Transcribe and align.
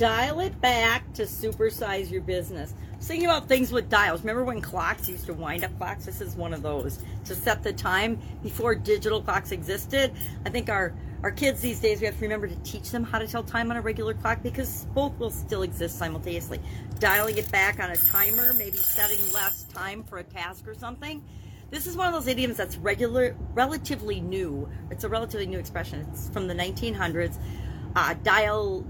dial 0.00 0.40
it 0.40 0.58
back 0.62 1.12
to 1.12 1.24
supersize 1.24 2.10
your 2.10 2.22
business. 2.22 2.72
I 2.94 2.96
was 2.96 3.06
thinking 3.06 3.26
about 3.26 3.48
things 3.48 3.70
with 3.70 3.90
dials. 3.90 4.20
Remember 4.20 4.44
when 4.44 4.62
clocks 4.62 5.10
used 5.10 5.26
to 5.26 5.34
wind 5.34 5.62
up 5.62 5.76
clocks? 5.76 6.06
This 6.06 6.22
is 6.22 6.36
one 6.36 6.54
of 6.54 6.62
those 6.62 7.00
to 7.26 7.34
set 7.34 7.62
the 7.62 7.74
time 7.74 8.18
before 8.42 8.74
digital 8.74 9.20
clocks 9.20 9.52
existed. 9.52 10.14
I 10.46 10.48
think 10.48 10.70
our 10.70 10.94
our 11.22 11.30
kids 11.30 11.60
these 11.60 11.80
days 11.80 12.00
we 12.00 12.06
have 12.06 12.16
to 12.16 12.22
remember 12.22 12.48
to 12.48 12.56
teach 12.62 12.90
them 12.90 13.04
how 13.04 13.18
to 13.18 13.26
tell 13.26 13.42
time 13.42 13.70
on 13.70 13.76
a 13.76 13.82
regular 13.82 14.14
clock 14.14 14.42
because 14.42 14.86
both 14.94 15.18
will 15.18 15.30
still 15.30 15.60
exist 15.60 15.98
simultaneously. 15.98 16.60
Dialing 16.98 17.36
it 17.36 17.52
back 17.52 17.78
on 17.78 17.90
a 17.90 17.96
timer, 17.96 18.54
maybe 18.54 18.78
setting 18.78 19.20
less 19.34 19.64
time 19.64 20.02
for 20.02 20.16
a 20.16 20.24
task 20.24 20.66
or 20.66 20.74
something. 20.74 21.22
This 21.68 21.86
is 21.86 21.94
one 21.94 22.06
of 22.06 22.14
those 22.14 22.26
idioms 22.26 22.56
that's 22.56 22.78
regular, 22.78 23.36
relatively 23.52 24.22
new. 24.22 24.66
It's 24.90 25.04
a 25.04 25.10
relatively 25.10 25.46
new 25.46 25.58
expression. 25.58 26.06
It's 26.10 26.30
from 26.30 26.46
the 26.46 26.54
1900s. 26.54 27.36
Uh, 27.94 28.14
dial 28.22 28.86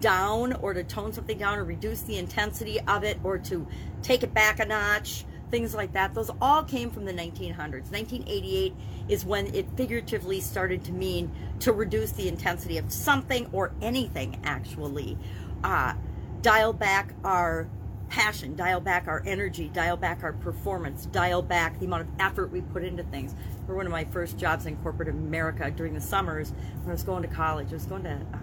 down 0.00 0.54
or 0.54 0.74
to 0.74 0.82
tone 0.82 1.12
something 1.12 1.38
down 1.38 1.58
or 1.58 1.64
reduce 1.64 2.02
the 2.02 2.18
intensity 2.18 2.80
of 2.80 3.04
it 3.04 3.18
or 3.22 3.38
to 3.38 3.66
take 4.02 4.22
it 4.22 4.32
back 4.34 4.58
a 4.58 4.64
notch, 4.64 5.24
things 5.50 5.74
like 5.74 5.92
that. 5.92 6.14
Those 6.14 6.30
all 6.40 6.62
came 6.62 6.90
from 6.90 7.04
the 7.04 7.12
1900s. 7.12 7.90
1988 7.90 8.74
is 9.08 9.24
when 9.24 9.54
it 9.54 9.66
figuratively 9.76 10.40
started 10.40 10.84
to 10.84 10.92
mean 10.92 11.30
to 11.60 11.72
reduce 11.72 12.12
the 12.12 12.28
intensity 12.28 12.78
of 12.78 12.92
something 12.92 13.48
or 13.52 13.72
anything, 13.82 14.40
actually. 14.44 15.18
Uh, 15.62 15.94
dial 16.42 16.72
back 16.72 17.14
our 17.24 17.68
passion, 18.08 18.56
dial 18.56 18.80
back 18.80 19.06
our 19.06 19.22
energy, 19.24 19.70
dial 19.72 19.96
back 19.96 20.22
our 20.22 20.32
performance, 20.32 21.06
dial 21.06 21.42
back 21.42 21.78
the 21.78 21.86
amount 21.86 22.02
of 22.02 22.08
effort 22.18 22.50
we 22.50 22.60
put 22.60 22.84
into 22.84 23.02
things. 23.04 23.34
For 23.66 23.76
one 23.76 23.86
of 23.86 23.92
my 23.92 24.04
first 24.04 24.36
jobs 24.36 24.66
in 24.66 24.76
corporate 24.78 25.08
America 25.08 25.70
during 25.70 25.94
the 25.94 26.00
summers 26.00 26.52
when 26.80 26.90
I 26.90 26.92
was 26.92 27.04
going 27.04 27.22
to 27.22 27.28
college, 27.28 27.70
I 27.70 27.74
was 27.74 27.86
going 27.86 28.02
to 28.04 28.10
uh, 28.10 28.38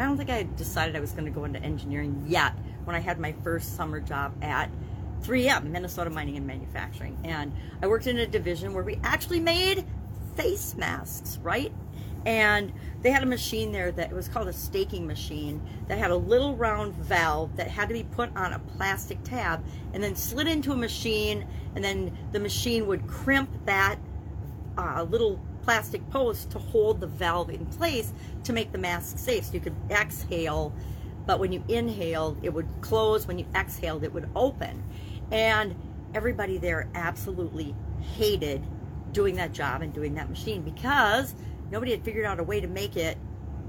I 0.00 0.04
don't 0.04 0.16
think 0.16 0.30
I 0.30 0.44
decided 0.56 0.96
I 0.96 1.00
was 1.00 1.12
going 1.12 1.26
to 1.26 1.30
go 1.30 1.44
into 1.44 1.62
engineering 1.62 2.24
yet 2.26 2.54
when 2.84 2.96
I 2.96 3.00
had 3.00 3.20
my 3.20 3.32
first 3.44 3.76
summer 3.76 4.00
job 4.00 4.32
at 4.42 4.70
3M, 5.20 5.64
Minnesota 5.64 6.08
Mining 6.08 6.38
and 6.38 6.46
Manufacturing. 6.46 7.18
And 7.22 7.52
I 7.82 7.86
worked 7.86 8.06
in 8.06 8.16
a 8.16 8.26
division 8.26 8.72
where 8.72 8.82
we 8.82 8.98
actually 9.04 9.40
made 9.40 9.84
face 10.36 10.74
masks, 10.74 11.38
right? 11.42 11.70
And 12.24 12.72
they 13.02 13.10
had 13.10 13.22
a 13.22 13.26
machine 13.26 13.72
there 13.72 13.92
that 13.92 14.10
was 14.10 14.26
called 14.26 14.48
a 14.48 14.54
staking 14.54 15.06
machine 15.06 15.60
that 15.88 15.98
had 15.98 16.10
a 16.10 16.16
little 16.16 16.56
round 16.56 16.94
valve 16.94 17.54
that 17.56 17.68
had 17.68 17.88
to 17.88 17.94
be 17.94 18.04
put 18.04 18.34
on 18.34 18.54
a 18.54 18.58
plastic 18.58 19.22
tab 19.22 19.62
and 19.92 20.02
then 20.02 20.16
slid 20.16 20.46
into 20.46 20.72
a 20.72 20.76
machine, 20.76 21.46
and 21.74 21.84
then 21.84 22.16
the 22.32 22.40
machine 22.40 22.86
would 22.86 23.06
crimp 23.06 23.50
that 23.66 23.96
uh, 24.78 25.02
little 25.02 25.38
plastic 25.70 26.10
post 26.10 26.50
to 26.50 26.58
hold 26.58 27.00
the 27.00 27.06
valve 27.06 27.48
in 27.48 27.64
place 27.64 28.12
to 28.42 28.52
make 28.52 28.72
the 28.72 28.78
mask 28.78 29.16
safe. 29.16 29.44
So 29.44 29.52
you 29.52 29.60
could 29.60 29.76
exhale, 29.88 30.74
but 31.26 31.38
when 31.38 31.52
you 31.52 31.62
inhaled, 31.68 32.38
it 32.42 32.52
would 32.52 32.66
close. 32.80 33.28
When 33.28 33.38
you 33.38 33.46
exhaled, 33.54 34.02
it 34.02 34.12
would 34.12 34.28
open. 34.34 34.82
And 35.30 35.76
everybody 36.12 36.58
there 36.58 36.88
absolutely 36.96 37.72
hated 38.16 38.66
doing 39.12 39.36
that 39.36 39.52
job 39.52 39.80
and 39.82 39.92
doing 39.92 40.14
that 40.14 40.28
machine 40.28 40.62
because 40.62 41.36
nobody 41.70 41.92
had 41.92 42.04
figured 42.04 42.24
out 42.24 42.40
a 42.40 42.42
way 42.42 42.60
to 42.60 42.66
make 42.66 42.96
it 42.96 43.16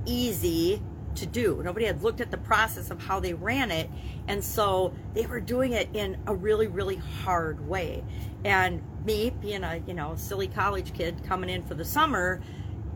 easy 0.08 0.82
to 1.14 1.28
do. 1.28 1.62
Nobody 1.64 1.86
had 1.86 2.02
looked 2.02 2.20
at 2.20 2.32
the 2.32 2.38
process 2.38 2.90
of 2.90 3.00
how 3.00 3.20
they 3.20 3.36
ran 3.36 3.70
it. 3.70 3.92
And 4.28 4.44
so 4.44 4.92
they 5.14 5.28
were 5.28 5.40
doing 5.40 5.74
it 5.74 5.88
in 5.94 6.18
a 6.26 6.34
really, 6.34 6.66
really 6.66 6.96
hard 6.96 7.68
way. 7.68 8.04
And 8.44 8.82
me, 9.06 9.32
being 9.42 9.64
a, 9.64 9.82
you 9.88 9.94
know, 9.94 10.16
silly 10.16 10.48
college 10.48 10.94
kid 10.94 11.24
coming 11.24 11.50
in 11.50 11.64
for 11.64 11.74
the 11.74 11.86
summer, 11.86 12.42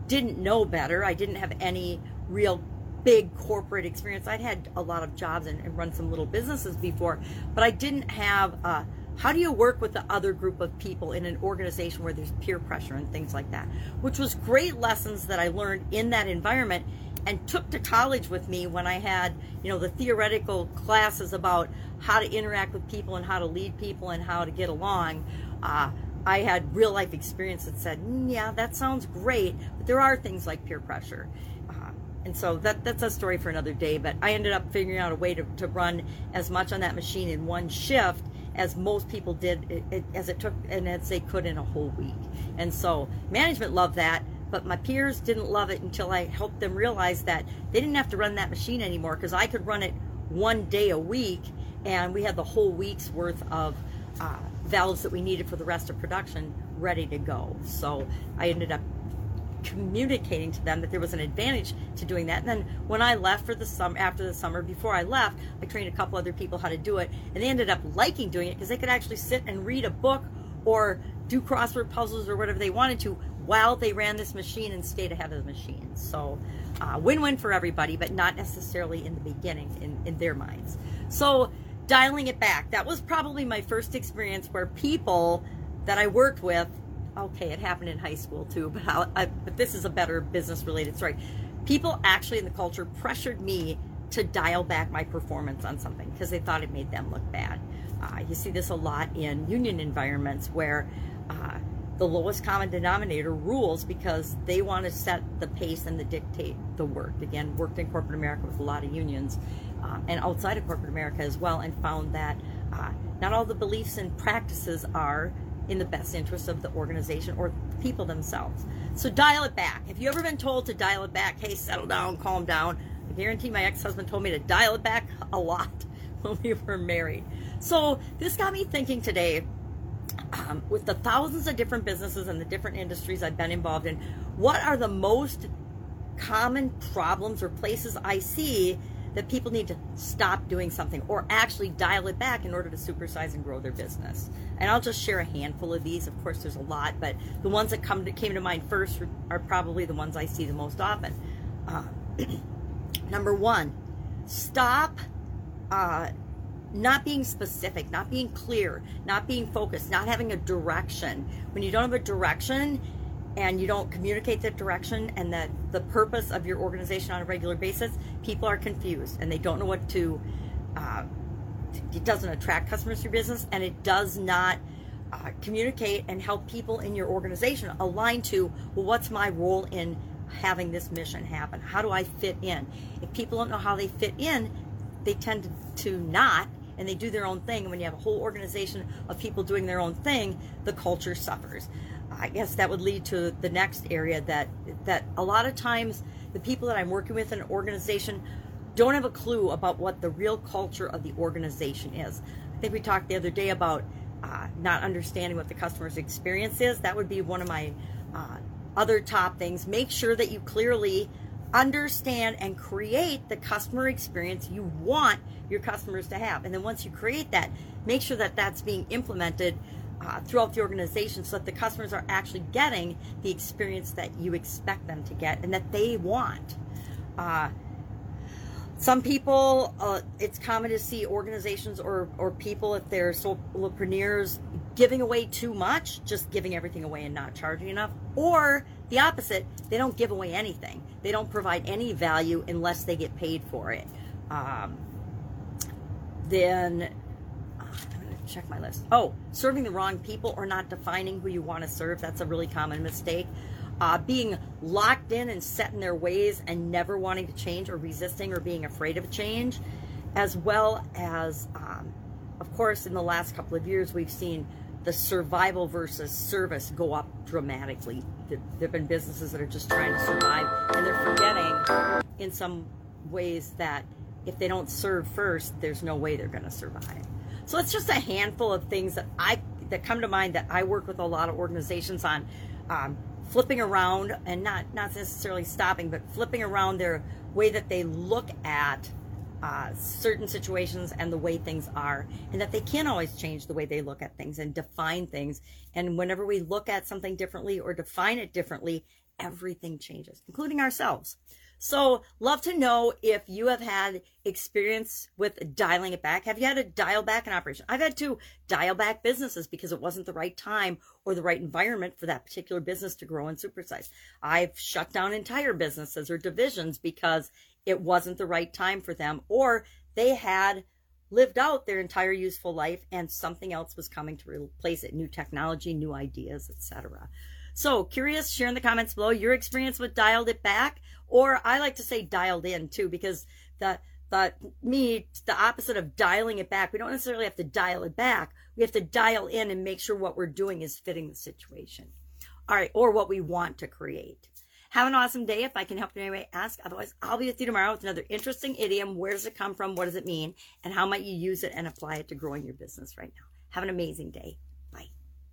didn't 0.06 0.38
know 0.38 0.64
better. 0.64 1.04
I 1.04 1.14
didn't 1.14 1.36
have 1.36 1.52
any 1.60 2.00
real 2.28 2.62
big 3.04 3.34
corporate 3.36 3.86
experience. 3.86 4.26
I'd 4.26 4.40
had 4.40 4.68
a 4.76 4.82
lot 4.82 5.02
of 5.02 5.14
jobs 5.14 5.46
and, 5.46 5.60
and 5.60 5.76
run 5.76 5.92
some 5.92 6.10
little 6.10 6.26
businesses 6.26 6.76
before, 6.76 7.20
but 7.54 7.62
I 7.62 7.70
didn't 7.70 8.10
have 8.10 8.56
uh, 8.64 8.84
how 9.16 9.32
do 9.32 9.40
you 9.40 9.50
work 9.50 9.80
with 9.80 9.92
the 9.92 10.04
other 10.10 10.32
group 10.32 10.60
of 10.60 10.78
people 10.78 11.12
in 11.12 11.24
an 11.24 11.38
organization 11.42 12.04
where 12.04 12.12
there's 12.12 12.32
peer 12.40 12.58
pressure 12.58 12.94
and 12.94 13.10
things 13.12 13.32
like 13.32 13.50
that, 13.50 13.66
which 14.02 14.18
was 14.18 14.34
great 14.34 14.76
lessons 14.76 15.26
that 15.28 15.40
I 15.40 15.48
learned 15.48 15.86
in 15.90 16.10
that 16.10 16.28
environment 16.28 16.84
and 17.26 17.46
took 17.48 17.68
to 17.70 17.78
college 17.78 18.28
with 18.28 18.48
me 18.48 18.66
when 18.66 18.86
I 18.86 19.00
had, 19.00 19.34
you 19.62 19.70
know, 19.70 19.78
the 19.78 19.88
theoretical 19.88 20.66
classes 20.74 21.32
about 21.32 21.68
how 21.98 22.20
to 22.20 22.30
interact 22.30 22.74
with 22.74 22.88
people 22.90 23.16
and 23.16 23.24
how 23.24 23.38
to 23.38 23.46
lead 23.46 23.78
people 23.78 24.10
and 24.10 24.22
how 24.22 24.44
to 24.44 24.50
get 24.50 24.68
along. 24.68 25.24
Uh, 25.62 25.90
I 26.26 26.40
had 26.40 26.74
real 26.74 26.92
life 26.92 27.14
experience 27.14 27.66
that 27.66 27.78
said, 27.78 28.00
mm, 28.00 28.30
yeah, 28.30 28.50
that 28.52 28.74
sounds 28.74 29.06
great, 29.06 29.54
but 29.78 29.86
there 29.86 30.00
are 30.00 30.16
things 30.16 30.46
like 30.46 30.64
peer 30.64 30.80
pressure. 30.80 31.28
Uh, 31.70 31.90
and 32.24 32.36
so 32.36 32.56
that, 32.58 32.82
that's 32.82 33.02
a 33.02 33.10
story 33.10 33.38
for 33.38 33.48
another 33.48 33.72
day, 33.72 33.98
but 33.98 34.16
I 34.20 34.32
ended 34.32 34.52
up 34.52 34.72
figuring 34.72 34.98
out 34.98 35.12
a 35.12 35.16
way 35.16 35.34
to, 35.34 35.44
to 35.58 35.68
run 35.68 36.02
as 36.34 36.50
much 36.50 36.72
on 36.72 36.80
that 36.80 36.96
machine 36.96 37.28
in 37.28 37.46
one 37.46 37.68
shift 37.68 38.24
as 38.56 38.74
most 38.74 39.08
people 39.08 39.34
did, 39.34 39.70
it, 39.70 39.84
it, 39.90 40.04
as 40.14 40.28
it 40.28 40.40
took 40.40 40.54
and 40.68 40.88
as 40.88 41.08
they 41.08 41.20
could 41.20 41.46
in 41.46 41.58
a 41.58 41.62
whole 41.62 41.90
week. 41.90 42.14
And 42.58 42.72
so 42.74 43.08
management 43.30 43.72
loved 43.72 43.94
that, 43.96 44.24
but 44.50 44.64
my 44.64 44.76
peers 44.76 45.20
didn't 45.20 45.48
love 45.48 45.70
it 45.70 45.80
until 45.82 46.10
I 46.10 46.24
helped 46.24 46.58
them 46.58 46.74
realize 46.74 47.22
that 47.24 47.44
they 47.70 47.80
didn't 47.80 47.94
have 47.94 48.08
to 48.10 48.16
run 48.16 48.34
that 48.36 48.50
machine 48.50 48.82
anymore 48.82 49.14
because 49.14 49.32
I 49.32 49.46
could 49.46 49.66
run 49.66 49.82
it 49.82 49.92
one 50.28 50.64
day 50.64 50.90
a 50.90 50.98
week, 50.98 51.42
and 51.84 52.12
we 52.12 52.22
had 52.22 52.34
the 52.34 52.44
whole 52.44 52.72
week's 52.72 53.10
worth 53.10 53.42
of 53.52 53.76
uh, 54.20 54.38
valves 54.66 55.02
that 55.02 55.12
we 55.12 55.20
needed 55.20 55.48
for 55.48 55.56
the 55.56 55.64
rest 55.64 55.90
of 55.90 55.98
production 55.98 56.54
ready 56.78 57.06
to 57.06 57.18
go. 57.18 57.56
So 57.64 58.06
I 58.38 58.50
ended 58.50 58.72
up 58.72 58.80
communicating 59.64 60.52
to 60.52 60.64
them 60.64 60.80
that 60.80 60.90
there 60.90 61.00
was 61.00 61.12
an 61.12 61.20
advantage 61.20 61.74
to 61.96 62.04
doing 62.04 62.26
that. 62.26 62.40
And 62.40 62.48
then 62.48 62.60
when 62.86 63.02
I 63.02 63.16
left 63.16 63.44
for 63.44 63.54
the 63.54 63.66
summer, 63.66 63.98
after 63.98 64.24
the 64.24 64.34
summer, 64.34 64.62
before 64.62 64.94
I 64.94 65.02
left, 65.02 65.38
I 65.60 65.66
trained 65.66 65.88
a 65.92 65.96
couple 65.96 66.18
other 66.18 66.32
people 66.32 66.56
how 66.58 66.68
to 66.68 66.76
do 66.76 66.98
it, 66.98 67.10
and 67.34 67.42
they 67.42 67.48
ended 67.48 67.68
up 67.68 67.80
liking 67.94 68.30
doing 68.30 68.48
it 68.48 68.54
because 68.54 68.68
they 68.68 68.76
could 68.76 68.88
actually 68.88 69.16
sit 69.16 69.42
and 69.46 69.66
read 69.66 69.84
a 69.84 69.90
book 69.90 70.22
or 70.64 71.00
do 71.28 71.40
crossword 71.40 71.90
puzzles 71.90 72.28
or 72.28 72.36
whatever 72.36 72.58
they 72.58 72.70
wanted 72.70 73.00
to 73.00 73.14
while 73.44 73.76
they 73.76 73.92
ran 73.92 74.16
this 74.16 74.34
machine 74.34 74.72
and 74.72 74.84
stayed 74.84 75.12
ahead 75.12 75.32
of 75.32 75.44
the 75.44 75.52
machine. 75.52 75.94
So, 75.94 76.38
uh, 76.80 76.98
win-win 77.00 77.36
for 77.36 77.52
everybody, 77.52 77.96
but 77.96 78.12
not 78.12 78.36
necessarily 78.36 79.04
in 79.04 79.14
the 79.14 79.20
beginning 79.20 79.76
in, 79.80 79.98
in 80.04 80.18
their 80.18 80.34
minds. 80.34 80.78
So 81.08 81.50
dialing 81.86 82.26
it 82.26 82.38
back. 82.40 82.70
That 82.70 82.86
was 82.86 83.00
probably 83.00 83.44
my 83.44 83.60
first 83.60 83.94
experience 83.94 84.48
where 84.48 84.66
people 84.66 85.44
that 85.84 85.98
I 85.98 86.06
worked 86.06 86.42
with, 86.42 86.68
okay, 87.16 87.50
it 87.50 87.58
happened 87.58 87.88
in 87.88 87.98
high 87.98 88.14
school 88.14 88.44
too, 88.46 88.70
but, 88.70 89.10
I, 89.16 89.26
but 89.26 89.56
this 89.56 89.74
is 89.74 89.84
a 89.84 89.90
better 89.90 90.20
business 90.20 90.64
related 90.64 90.96
story. 90.96 91.16
People 91.64 92.00
actually 92.04 92.38
in 92.38 92.44
the 92.44 92.50
culture 92.50 92.84
pressured 92.84 93.40
me 93.40 93.78
to 94.10 94.24
dial 94.24 94.62
back 94.62 94.90
my 94.90 95.02
performance 95.04 95.64
on 95.64 95.78
something 95.78 96.08
because 96.10 96.30
they 96.30 96.38
thought 96.38 96.62
it 96.62 96.70
made 96.70 96.90
them 96.90 97.10
look 97.10 97.32
bad. 97.32 97.60
Uh, 98.02 98.20
you 98.28 98.34
see 98.34 98.50
this 98.50 98.68
a 98.70 98.74
lot 98.74 99.14
in 99.16 99.48
union 99.48 99.80
environments 99.80 100.48
where 100.48 100.88
uh, 101.30 101.58
the 101.98 102.06
lowest 102.06 102.44
common 102.44 102.68
denominator 102.68 103.34
rules 103.34 103.84
because 103.84 104.36
they 104.44 104.60
want 104.60 104.84
to 104.84 104.90
set 104.90 105.22
the 105.40 105.46
pace 105.48 105.86
and 105.86 105.98
the 105.98 106.04
dictate 106.04 106.56
the 106.76 106.84
work. 106.84 107.14
Again, 107.22 107.56
worked 107.56 107.78
in 107.78 107.90
corporate 107.90 108.18
America 108.18 108.46
with 108.46 108.60
a 108.60 108.62
lot 108.62 108.84
of 108.84 108.94
unions 108.94 109.38
uh, 109.86 109.98
and 110.08 110.20
outside 110.20 110.56
of 110.56 110.66
corporate 110.66 110.90
America 110.90 111.22
as 111.22 111.38
well, 111.38 111.60
and 111.60 111.74
found 111.82 112.14
that 112.14 112.36
uh, 112.72 112.90
not 113.20 113.32
all 113.32 113.44
the 113.44 113.54
beliefs 113.54 113.98
and 113.98 114.16
practices 114.18 114.84
are 114.94 115.32
in 115.68 115.78
the 115.78 115.84
best 115.84 116.14
interest 116.14 116.48
of 116.48 116.62
the 116.62 116.70
organization 116.72 117.36
or 117.38 117.52
the 117.70 117.76
people 117.78 118.04
themselves. 118.04 118.66
So 118.94 119.10
dial 119.10 119.44
it 119.44 119.56
back. 119.56 119.86
Have 119.88 119.98
you 119.98 120.08
ever 120.08 120.22
been 120.22 120.36
told 120.36 120.66
to 120.66 120.74
dial 120.74 121.04
it 121.04 121.12
back? 121.12 121.40
Hey, 121.40 121.54
settle 121.54 121.86
down, 121.86 122.16
calm 122.16 122.44
down. 122.44 122.78
I 123.08 123.12
guarantee 123.12 123.50
my 123.50 123.64
ex-husband 123.64 124.08
told 124.08 124.22
me 124.22 124.30
to 124.30 124.38
dial 124.38 124.74
it 124.74 124.82
back 124.82 125.08
a 125.32 125.38
lot 125.38 125.84
when 126.22 126.38
we 126.42 126.54
were 126.54 126.78
married. 126.78 127.24
So 127.60 127.98
this 128.18 128.36
got 128.36 128.52
me 128.52 128.64
thinking 128.64 129.00
today. 129.00 129.46
Um, 130.32 130.62
with 130.68 130.86
the 130.86 130.94
thousands 130.94 131.46
of 131.46 131.56
different 131.56 131.84
businesses 131.84 132.26
and 132.28 132.40
the 132.40 132.44
different 132.44 132.76
industries 132.76 133.22
I've 133.22 133.36
been 133.36 133.50
involved 133.50 133.86
in, 133.86 133.96
what 134.36 134.62
are 134.62 134.76
the 134.76 134.88
most 134.88 135.48
common 136.16 136.70
problems 136.92 137.42
or 137.42 137.48
places 137.48 137.96
I 138.02 138.18
see 138.18 138.78
that 139.16 139.28
people 139.28 139.50
need 139.50 139.66
to 139.66 139.76
stop 139.94 140.46
doing 140.46 140.70
something 140.70 141.02
or 141.08 141.24
actually 141.30 141.70
dial 141.70 142.06
it 142.06 142.18
back 142.18 142.44
in 142.44 142.52
order 142.52 142.68
to 142.68 142.76
supersize 142.76 143.32
and 143.32 143.42
grow 143.42 143.58
their 143.58 143.72
business. 143.72 144.30
And 144.58 144.70
I'll 144.70 144.80
just 144.80 145.02
share 145.02 145.20
a 145.20 145.24
handful 145.24 145.72
of 145.72 145.82
these. 145.82 146.06
Of 146.06 146.22
course, 146.22 146.42
there's 146.42 146.56
a 146.56 146.60
lot, 146.60 147.00
but 147.00 147.16
the 147.42 147.48
ones 147.48 147.70
that 147.70 147.82
come 147.82 148.04
to, 148.04 148.12
came 148.12 148.34
to 148.34 148.42
mind 148.42 148.68
first 148.68 149.00
are 149.30 149.38
probably 149.38 149.86
the 149.86 149.94
ones 149.94 150.18
I 150.18 150.26
see 150.26 150.44
the 150.44 150.52
most 150.52 150.82
often. 150.82 151.14
Uh, 151.66 151.84
number 153.10 153.34
one, 153.34 153.74
stop 154.26 155.00
uh, 155.70 156.10
not 156.74 157.02
being 157.02 157.24
specific, 157.24 157.90
not 157.90 158.10
being 158.10 158.28
clear, 158.28 158.82
not 159.06 159.26
being 159.26 159.46
focused, 159.46 159.90
not 159.90 160.06
having 160.06 160.32
a 160.32 160.36
direction. 160.36 161.26
When 161.52 161.62
you 161.62 161.70
don't 161.70 161.82
have 161.82 161.94
a 161.94 161.98
direction, 161.98 162.82
and 163.36 163.60
you 163.60 163.66
don't 163.66 163.90
communicate 163.90 164.40
that 164.42 164.56
direction 164.56 165.12
and 165.16 165.32
that 165.32 165.50
the 165.70 165.80
purpose 165.80 166.30
of 166.30 166.46
your 166.46 166.58
organization 166.58 167.12
on 167.12 167.20
a 167.20 167.24
regular 167.24 167.54
basis, 167.54 167.92
people 168.24 168.48
are 168.48 168.56
confused 168.56 169.18
and 169.20 169.30
they 169.30 169.38
don't 169.38 169.58
know 169.58 169.66
what 169.66 169.88
to. 169.90 170.20
Uh, 170.76 171.04
it 171.94 172.04
doesn't 172.04 172.30
attract 172.30 172.70
customers 172.70 172.98
to 172.98 173.04
your 173.04 173.12
business, 173.12 173.46
and 173.52 173.62
it 173.62 173.82
does 173.82 174.16
not 174.16 174.58
uh, 175.12 175.30
communicate 175.42 176.04
and 176.08 176.20
help 176.20 176.48
people 176.48 176.80
in 176.80 176.94
your 176.94 177.08
organization 177.08 177.74
align 177.80 178.22
to 178.22 178.52
well, 178.74 178.86
what's 178.86 179.10
my 179.10 179.28
role 179.28 179.64
in 179.64 179.96
having 180.40 180.72
this 180.72 180.90
mission 180.90 181.24
happen? 181.24 181.60
How 181.60 181.82
do 181.82 181.90
I 181.90 182.04
fit 182.04 182.36
in? 182.42 182.66
If 183.02 183.12
people 183.12 183.38
don't 183.38 183.50
know 183.50 183.58
how 183.58 183.76
they 183.76 183.88
fit 183.88 184.14
in, 184.18 184.50
they 185.04 185.14
tend 185.14 185.50
to 185.76 185.98
not 186.00 186.48
and 186.78 186.88
they 186.88 186.94
do 186.94 187.10
their 187.10 187.26
own 187.26 187.40
thing. 187.40 187.62
And 187.62 187.70
when 187.70 187.80
you 187.80 187.84
have 187.84 187.94
a 187.94 187.98
whole 187.98 188.20
organization 188.20 188.86
of 189.08 189.18
people 189.18 189.42
doing 189.42 189.66
their 189.66 189.80
own 189.80 189.94
thing, 189.94 190.38
the 190.64 190.72
culture 190.72 191.14
suffers. 191.14 191.68
I 192.10 192.28
guess 192.28 192.54
that 192.56 192.70
would 192.70 192.80
lead 192.80 193.04
to 193.06 193.30
the 193.40 193.48
next 193.48 193.86
area 193.90 194.20
that 194.22 194.48
that 194.84 195.04
a 195.16 195.22
lot 195.22 195.46
of 195.46 195.54
times 195.54 196.02
the 196.32 196.40
people 196.40 196.68
that 196.68 196.76
I'm 196.76 196.90
working 196.90 197.14
with 197.14 197.32
in 197.32 197.40
an 197.40 197.50
organization 197.50 198.22
don't 198.74 198.94
have 198.94 199.04
a 199.04 199.10
clue 199.10 199.50
about 199.50 199.78
what 199.78 200.00
the 200.00 200.10
real 200.10 200.36
culture 200.38 200.86
of 200.86 201.02
the 201.02 201.12
organization 201.18 201.94
is. 201.94 202.20
I 202.56 202.60
think 202.60 202.72
we 202.72 202.80
talked 202.80 203.08
the 203.08 203.16
other 203.16 203.30
day 203.30 203.50
about 203.50 203.82
uh, 204.22 204.48
not 204.60 204.82
understanding 204.82 205.36
what 205.36 205.48
the 205.48 205.54
customer's 205.54 205.96
experience 205.96 206.60
is. 206.60 206.78
That 206.80 206.94
would 206.96 207.08
be 207.08 207.22
one 207.22 207.40
of 207.40 207.48
my 207.48 207.72
uh, 208.14 208.36
other 208.76 209.00
top 209.00 209.38
things. 209.38 209.66
Make 209.66 209.90
sure 209.90 210.14
that 210.16 210.30
you 210.30 210.40
clearly 210.40 211.08
understand 211.54 212.36
and 212.40 212.56
create 212.56 213.28
the 213.28 213.36
customer 213.36 213.88
experience 213.88 214.48
you 214.50 214.64
want 214.80 215.20
your 215.48 215.60
customers 215.60 216.08
to 216.08 216.18
have. 216.18 216.44
And 216.44 216.52
then 216.52 216.62
once 216.62 216.84
you 216.84 216.90
create 216.90 217.30
that, 217.30 217.50
make 217.86 218.02
sure 218.02 218.16
that 218.16 218.36
that's 218.36 218.62
being 218.62 218.86
implemented 218.90 219.56
uh, 220.00 220.20
throughout 220.20 220.54
the 220.54 220.60
organization 220.60 221.24
so 221.24 221.38
that 221.38 221.46
the 221.46 221.52
customers 221.52 221.92
are 221.92 222.04
actually 222.08 222.44
getting 222.52 222.96
the 223.22 223.30
experience 223.30 223.92
that 223.92 224.16
you 224.18 224.34
expect 224.34 224.86
them 224.86 225.02
to 225.04 225.14
get 225.14 225.42
and 225.42 225.52
that 225.52 225.72
they 225.72 225.96
want. 225.96 226.56
Uh, 227.18 227.48
some 228.78 229.00
people, 229.00 229.74
uh, 229.80 230.02
it's 230.18 230.38
common 230.38 230.70
to 230.70 230.78
see 230.78 231.06
organizations 231.06 231.80
or, 231.80 232.08
or 232.18 232.30
people, 232.30 232.74
if 232.74 232.88
they're 232.90 233.12
solopreneurs, 233.12 234.38
giving 234.74 235.00
away 235.00 235.24
too 235.24 235.54
much, 235.54 236.04
just 236.04 236.30
giving 236.30 236.54
everything 236.54 236.84
away 236.84 237.04
and 237.04 237.14
not 237.14 237.34
charging 237.34 237.68
enough. 237.68 237.90
Or 238.16 238.66
the 238.90 238.98
opposite, 238.98 239.46
they 239.70 239.78
don't 239.78 239.96
give 239.96 240.10
away 240.10 240.34
anything. 240.34 240.82
They 241.02 241.10
don't 241.10 241.30
provide 241.30 241.66
any 241.66 241.94
value 241.94 242.44
unless 242.46 242.84
they 242.84 242.96
get 242.96 243.16
paid 243.16 243.42
for 243.50 243.72
it. 243.72 243.86
Um, 244.30 244.76
then 246.28 246.94
check 248.26 248.48
my 248.48 248.58
list. 248.58 248.84
Oh, 248.92 249.14
serving 249.32 249.64
the 249.64 249.70
wrong 249.70 249.98
people 249.98 250.34
or 250.36 250.46
not 250.46 250.68
defining 250.68 251.20
who 251.20 251.28
you 251.28 251.42
want 251.42 251.62
to 251.62 251.68
serve. 251.68 252.00
That's 252.00 252.20
a 252.20 252.26
really 252.26 252.46
common 252.46 252.82
mistake. 252.82 253.26
Uh, 253.80 253.98
being 253.98 254.38
locked 254.62 255.12
in 255.12 255.28
and 255.28 255.42
set 255.42 255.72
in 255.72 255.80
their 255.80 255.94
ways 255.94 256.42
and 256.46 256.70
never 256.70 256.96
wanting 256.96 257.26
to 257.26 257.32
change 257.34 257.68
or 257.68 257.76
resisting 257.76 258.32
or 258.32 258.40
being 258.40 258.64
afraid 258.64 258.96
of 258.96 259.10
change, 259.10 259.58
as 260.14 260.36
well 260.36 260.86
as, 260.94 261.46
um, 261.54 261.92
of 262.40 262.50
course, 262.56 262.86
in 262.86 262.94
the 262.94 263.02
last 263.02 263.36
couple 263.36 263.56
of 263.56 263.66
years, 263.66 263.92
we've 263.92 264.10
seen 264.10 264.46
the 264.84 264.92
survival 264.92 265.66
versus 265.66 266.10
service 266.10 266.72
go 266.74 266.94
up 266.94 267.08
dramatically. 267.26 268.02
There 268.28 268.38
have 268.60 268.72
been 268.72 268.86
businesses 268.86 269.32
that 269.32 269.40
are 269.40 269.46
just 269.46 269.68
trying 269.68 269.92
to 269.92 270.00
survive 270.00 270.46
and 270.74 270.86
they're 270.86 271.04
forgetting 271.04 272.02
in 272.18 272.30
some 272.30 272.66
ways 273.10 273.52
that 273.58 273.84
if 274.26 274.38
they 274.38 274.48
don't 274.48 274.70
serve 274.70 275.08
first, 275.08 275.60
there's 275.60 275.82
no 275.82 275.96
way 275.96 276.16
they're 276.16 276.28
going 276.28 276.44
to 276.44 276.50
survive. 276.50 277.04
So 277.46 277.58
it's 277.58 277.72
just 277.72 277.88
a 277.88 277.94
handful 277.94 278.52
of 278.52 278.64
things 278.64 278.96
that 278.96 279.06
I 279.18 279.40
that 279.70 279.84
come 279.84 280.00
to 280.00 280.08
mind 280.08 280.34
that 280.34 280.46
I 280.50 280.64
work 280.64 280.86
with 280.86 280.98
a 280.98 281.06
lot 281.06 281.28
of 281.28 281.36
organizations 281.36 282.04
on 282.04 282.26
um, 282.68 282.96
flipping 283.30 283.60
around 283.60 284.16
and 284.26 284.42
not 284.42 284.66
not 284.74 284.94
necessarily 284.94 285.44
stopping, 285.44 285.88
but 285.88 286.02
flipping 286.12 286.42
around 286.42 286.78
their 286.78 287.04
way 287.34 287.50
that 287.50 287.68
they 287.68 287.84
look 287.84 288.30
at 288.44 288.90
uh, 289.42 289.72
certain 289.74 290.26
situations 290.26 290.92
and 290.98 291.12
the 291.12 291.18
way 291.18 291.38
things 291.38 291.68
are, 291.76 292.08
and 292.32 292.40
that 292.40 292.50
they 292.50 292.60
can't 292.62 292.88
always 292.88 293.14
change 293.16 293.46
the 293.46 293.54
way 293.54 293.64
they 293.64 293.80
look 293.80 294.02
at 294.02 294.16
things 294.16 294.40
and 294.40 294.52
define 294.52 295.06
things. 295.06 295.40
And 295.74 295.96
whenever 295.96 296.26
we 296.26 296.40
look 296.40 296.68
at 296.68 296.88
something 296.88 297.14
differently 297.14 297.60
or 297.60 297.74
define 297.74 298.18
it 298.18 298.32
differently, 298.32 298.84
everything 299.20 299.78
changes, 299.78 300.22
including 300.26 300.60
ourselves. 300.60 301.16
So, 301.58 302.02
love 302.20 302.42
to 302.42 302.56
know 302.56 302.92
if 303.02 303.22
you 303.26 303.46
have 303.46 303.60
had 303.60 304.02
experience 304.24 305.08
with 305.16 305.56
dialing 305.56 305.94
it 305.94 306.02
back. 306.02 306.24
Have 306.24 306.38
you 306.38 306.44
had 306.44 306.56
to 306.56 306.64
dial 306.64 307.02
back 307.02 307.26
an 307.26 307.32
operation? 307.32 307.64
I've 307.68 307.80
had 307.80 307.96
to 307.98 308.18
dial 308.46 308.74
back 308.74 309.02
businesses 309.02 309.46
because 309.46 309.72
it 309.72 309.80
wasn't 309.80 310.06
the 310.06 310.12
right 310.12 310.36
time 310.36 310.78
or 311.04 311.14
the 311.14 311.22
right 311.22 311.40
environment 311.40 311.98
for 311.98 312.06
that 312.06 312.26
particular 312.26 312.60
business 312.60 312.94
to 312.96 313.06
grow 313.06 313.28
and 313.28 313.38
supersize. 313.38 313.88
I've 314.22 314.58
shut 314.58 314.92
down 314.92 315.12
entire 315.12 315.54
businesses 315.54 316.10
or 316.10 316.18
divisions 316.18 316.76
because 316.76 317.30
it 317.64 317.80
wasn't 317.80 318.18
the 318.18 318.26
right 318.26 318.52
time 318.52 318.80
for 318.82 318.94
them 318.94 319.22
or 319.28 319.64
they 319.94 320.14
had 320.14 320.64
lived 321.10 321.38
out 321.38 321.66
their 321.66 321.80
entire 321.80 322.12
useful 322.12 322.54
life 322.54 322.84
and 322.92 323.10
something 323.10 323.52
else 323.52 323.76
was 323.76 323.88
coming 323.88 324.16
to 324.16 324.30
replace 324.30 324.84
it 324.84 324.94
new 324.94 325.06
technology 325.06 325.72
new 325.72 325.94
ideas 325.94 326.50
etc 326.50 327.08
so 327.56 327.84
curious, 327.84 328.30
share 328.30 328.48
in 328.48 328.54
the 328.54 328.60
comments 328.60 328.92
below 328.92 329.08
your 329.08 329.32
experience 329.32 329.78
with 329.78 329.94
dialed 329.94 330.28
it 330.28 330.42
back, 330.42 330.82
or 331.08 331.40
I 331.42 331.58
like 331.58 331.76
to 331.76 331.82
say 331.82 332.02
dialed 332.02 332.44
in 332.44 332.68
too, 332.68 332.90
because 332.90 333.24
the 333.60 333.78
the 334.10 334.34
me 334.62 335.08
the 335.24 335.34
opposite 335.34 335.78
of 335.78 335.96
dialing 335.96 336.36
it 336.36 336.50
back. 336.50 336.70
We 336.70 336.78
don't 336.78 336.90
necessarily 336.90 337.24
have 337.24 337.36
to 337.36 337.44
dial 337.44 337.82
it 337.84 337.96
back. 337.96 338.34
We 338.56 338.62
have 338.62 338.72
to 338.72 338.82
dial 338.82 339.26
in 339.26 339.50
and 339.50 339.64
make 339.64 339.80
sure 339.80 339.96
what 339.96 340.18
we're 340.18 340.26
doing 340.26 340.60
is 340.60 340.78
fitting 340.78 341.08
the 341.08 341.14
situation. 341.14 341.86
All 342.46 342.56
right, 342.56 342.70
or 342.74 342.90
what 342.90 343.08
we 343.08 343.22
want 343.22 343.56
to 343.58 343.66
create. 343.66 344.28
Have 344.68 344.86
an 344.86 344.94
awesome 344.94 345.24
day. 345.24 345.44
If 345.44 345.56
I 345.56 345.64
can 345.64 345.78
help 345.78 345.92
in 345.96 346.02
any 346.02 346.10
way, 346.10 346.28
ask. 346.34 346.60
Otherwise, 346.62 346.92
I'll 347.00 347.16
be 347.16 347.26
with 347.26 347.40
you 347.40 347.46
tomorrow 347.46 347.72
with 347.72 347.84
another 347.84 348.04
interesting 348.10 348.54
idiom. 348.56 348.96
Where 348.96 349.12
does 349.12 349.24
it 349.24 349.34
come 349.34 349.54
from? 349.54 349.76
What 349.76 349.86
does 349.86 349.96
it 349.96 350.04
mean? 350.04 350.34
And 350.62 350.74
how 350.74 350.84
might 350.84 351.04
you 351.04 351.16
use 351.16 351.42
it 351.42 351.52
and 351.54 351.66
apply 351.66 351.96
it 351.96 352.08
to 352.08 352.14
growing 352.14 352.44
your 352.44 352.54
business 352.54 352.98
right 352.98 353.12
now? 353.16 353.24
Have 353.48 353.62
an 353.62 353.70
amazing 353.70 354.10
day. 354.10 354.36